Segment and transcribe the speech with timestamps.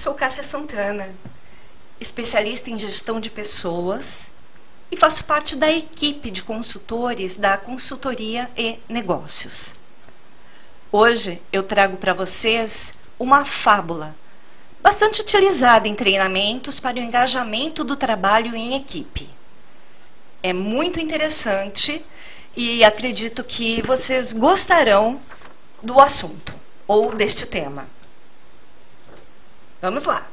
[0.00, 1.14] Sou Cássia Santana,
[2.00, 4.30] especialista em gestão de pessoas
[4.90, 9.74] e faço parte da equipe de consultores da Consultoria e Negócios.
[10.90, 14.16] Hoje eu trago para vocês uma fábula
[14.80, 19.28] bastante utilizada em treinamentos para o engajamento do trabalho em equipe.
[20.42, 22.02] É muito interessante
[22.56, 25.20] e acredito que vocês gostarão
[25.82, 26.54] do assunto
[26.86, 27.99] ou deste tema.
[29.80, 30.26] Vamos lá.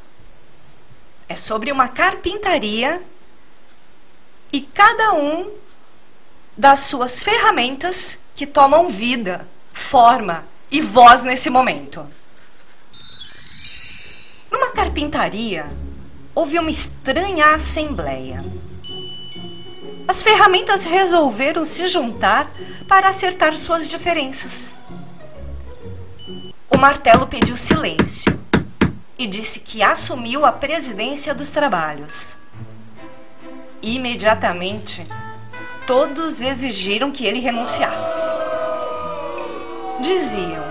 [1.29, 3.01] É sobre uma carpintaria
[4.51, 5.49] e cada um
[6.55, 12.05] das suas ferramentas que tomam vida, forma e voz nesse momento.
[14.52, 15.72] Numa carpintaria,
[16.35, 18.44] houve uma estranha assembleia.
[20.07, 22.52] As ferramentas resolveram se juntar
[22.88, 24.77] para acertar suas diferenças.
[26.69, 28.47] O martelo pediu silêncio
[29.17, 32.37] e disse que assumiu a presidência dos trabalhos.
[33.81, 35.07] Imediatamente,
[35.87, 38.43] todos exigiram que ele renunciasse.
[39.99, 40.65] Diziam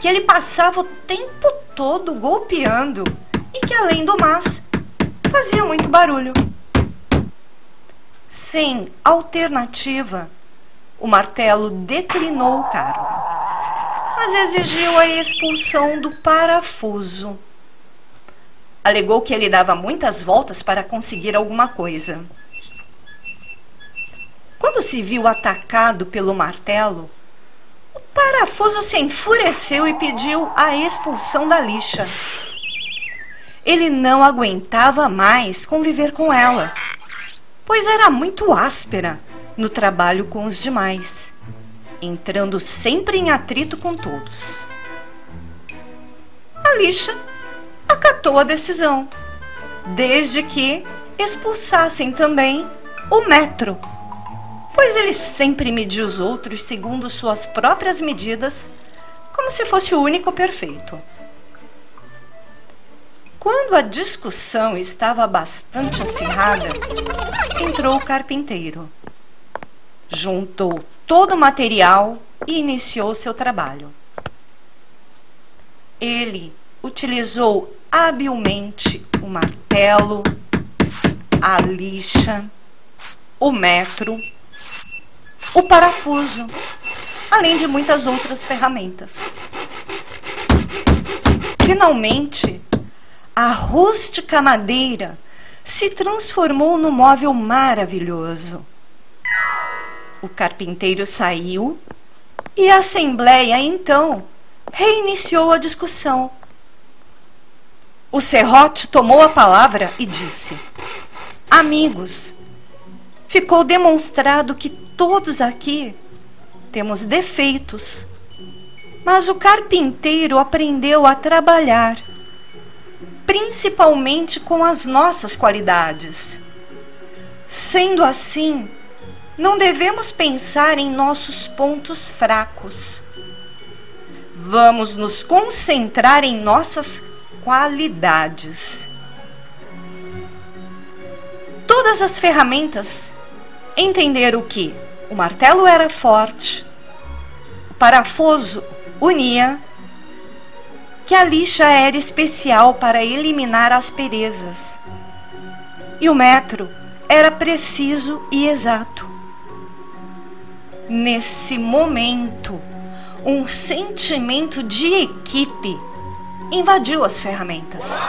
[0.00, 3.04] que ele passava o tempo todo golpeando
[3.54, 4.62] e que, além do mais,
[5.30, 6.32] fazia muito barulho.
[8.26, 10.28] Sem alternativa,
[10.98, 13.06] o martelo declinou o cargo,
[14.16, 17.38] mas exigiu a expulsão do parafuso
[18.82, 22.24] alegou que ele dava muitas voltas para conseguir alguma coisa.
[24.58, 27.10] Quando se viu atacado pelo martelo,
[27.94, 32.08] o parafuso se enfureceu e pediu a expulsão da lixa.
[33.64, 36.74] Ele não aguentava mais conviver com ela,
[37.64, 39.20] pois era muito áspera
[39.56, 41.32] no trabalho com os demais,
[42.00, 44.66] entrando sempre em atrito com todos.
[46.64, 47.16] A lixa
[47.92, 49.08] acatou a decisão,
[49.94, 50.84] desde que
[51.18, 52.68] expulsassem também
[53.10, 53.78] o metro,
[54.74, 58.70] pois ele sempre media os outros segundo suas próprias medidas,
[59.34, 61.00] como se fosse o único perfeito.
[63.38, 66.68] Quando a discussão estava bastante acirrada,
[67.60, 68.88] entrou o carpinteiro.
[70.08, 73.92] Juntou todo o material e iniciou seu trabalho.
[76.00, 76.52] Ele
[76.82, 80.22] utilizou habilmente o martelo,
[81.42, 82.50] a lixa,
[83.38, 84.18] o metro,
[85.54, 86.46] o parafuso,
[87.30, 89.36] além de muitas outras ferramentas.
[91.66, 92.62] Finalmente,
[93.36, 95.18] a rústica madeira
[95.62, 98.64] se transformou num móvel maravilhoso.
[100.22, 101.78] O carpinteiro saiu
[102.56, 104.24] e a assembleia então
[104.72, 106.30] reiniciou a discussão
[108.12, 110.54] o serrote tomou a palavra e disse:
[111.50, 112.34] Amigos,
[113.26, 115.96] ficou demonstrado que todos aqui
[116.70, 118.06] temos defeitos,
[119.02, 121.96] mas o carpinteiro aprendeu a trabalhar,
[123.24, 126.38] principalmente com as nossas qualidades.
[127.46, 128.70] Sendo assim,
[129.38, 133.02] não devemos pensar em nossos pontos fracos.
[134.34, 137.02] Vamos nos concentrar em nossas
[137.42, 138.88] qualidades.
[141.66, 143.12] Todas as ferramentas
[143.76, 144.74] entenderam que
[145.10, 146.64] o martelo era forte,
[147.70, 148.62] o parafuso
[149.00, 149.58] unia,
[151.06, 154.78] que a lixa era especial para eliminar asperezas
[156.00, 156.68] e o metro
[157.08, 159.10] era preciso e exato.
[160.88, 162.60] Nesse momento,
[163.24, 165.91] um sentimento de equipe
[166.52, 168.02] invadiu as ferramentas.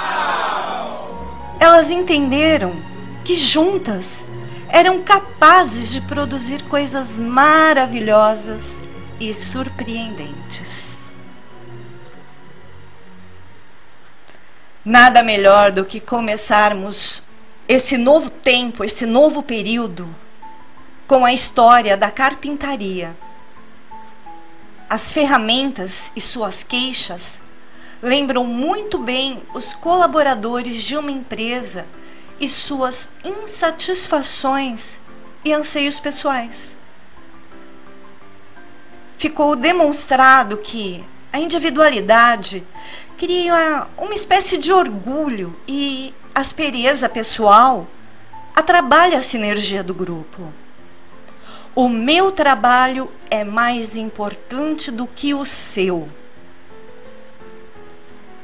[1.60, 2.76] Elas entenderam
[3.24, 4.28] que juntas
[4.68, 8.82] eram capazes de produzir coisas maravilhosas
[9.18, 11.10] e surpreendentes.
[14.84, 17.24] Nada melhor do que começarmos
[17.70, 20.14] esse novo tempo, esse novo período,
[21.08, 23.16] com a história da carpintaria.
[24.90, 27.42] As ferramentas e suas queixas
[28.04, 31.86] lembram muito bem os colaboradores de uma empresa
[32.38, 35.00] e suas insatisfações
[35.46, 36.78] e anseios pessoais.
[39.18, 41.02] Ficou demonstrado que
[41.32, 42.62] a individualidade
[43.18, 47.88] cria uma espécie de orgulho e aspereza pessoal
[48.54, 50.52] atrapalha a sinergia do grupo.
[51.74, 56.10] O meu trabalho é mais importante do que o seu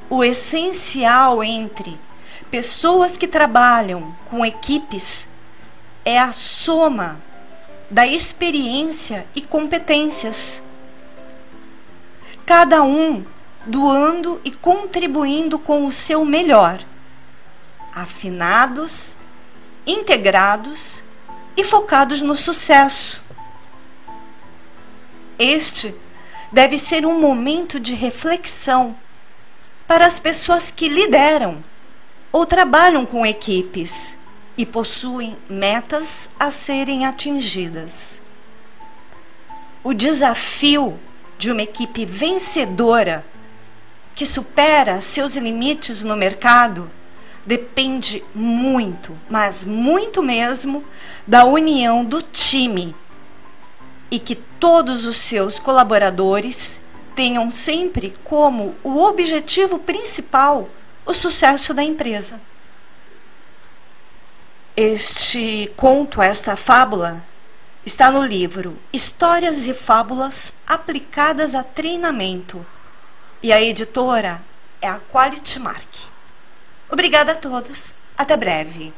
[0.10, 2.00] o essencial entre
[2.50, 5.28] pessoas que trabalham com equipes
[6.04, 7.22] é a soma
[7.90, 10.64] da experiência e competências.
[12.46, 13.24] Cada um
[13.66, 16.84] doando e contribuindo com o seu melhor,
[17.94, 19.16] afinados,
[19.86, 21.04] integrados
[21.56, 23.24] e focados no sucesso.
[25.38, 25.96] Este
[26.52, 28.96] deve ser um momento de reflexão
[29.90, 31.64] para as pessoas que lideram
[32.32, 34.16] ou trabalham com equipes
[34.56, 38.22] e possuem metas a serem atingidas.
[39.84, 41.00] O desafio
[41.40, 43.26] de uma equipe vencedora
[44.14, 46.88] que supera seus limites no mercado
[47.44, 50.84] depende muito, mas muito mesmo,
[51.26, 52.96] da união do time
[54.12, 56.80] e que todos os seus colaboradores
[57.20, 60.70] tenham sempre como o objetivo principal
[61.06, 62.40] o sucesso da empresa.
[64.74, 67.22] Este conto, esta fábula,
[67.86, 72.66] está no livro Histórias e Fábulas aplicadas a treinamento
[73.44, 74.42] e a editora
[74.82, 76.08] é a Quality Mark.
[76.90, 77.94] Obrigada a todos.
[78.18, 78.94] Até breve.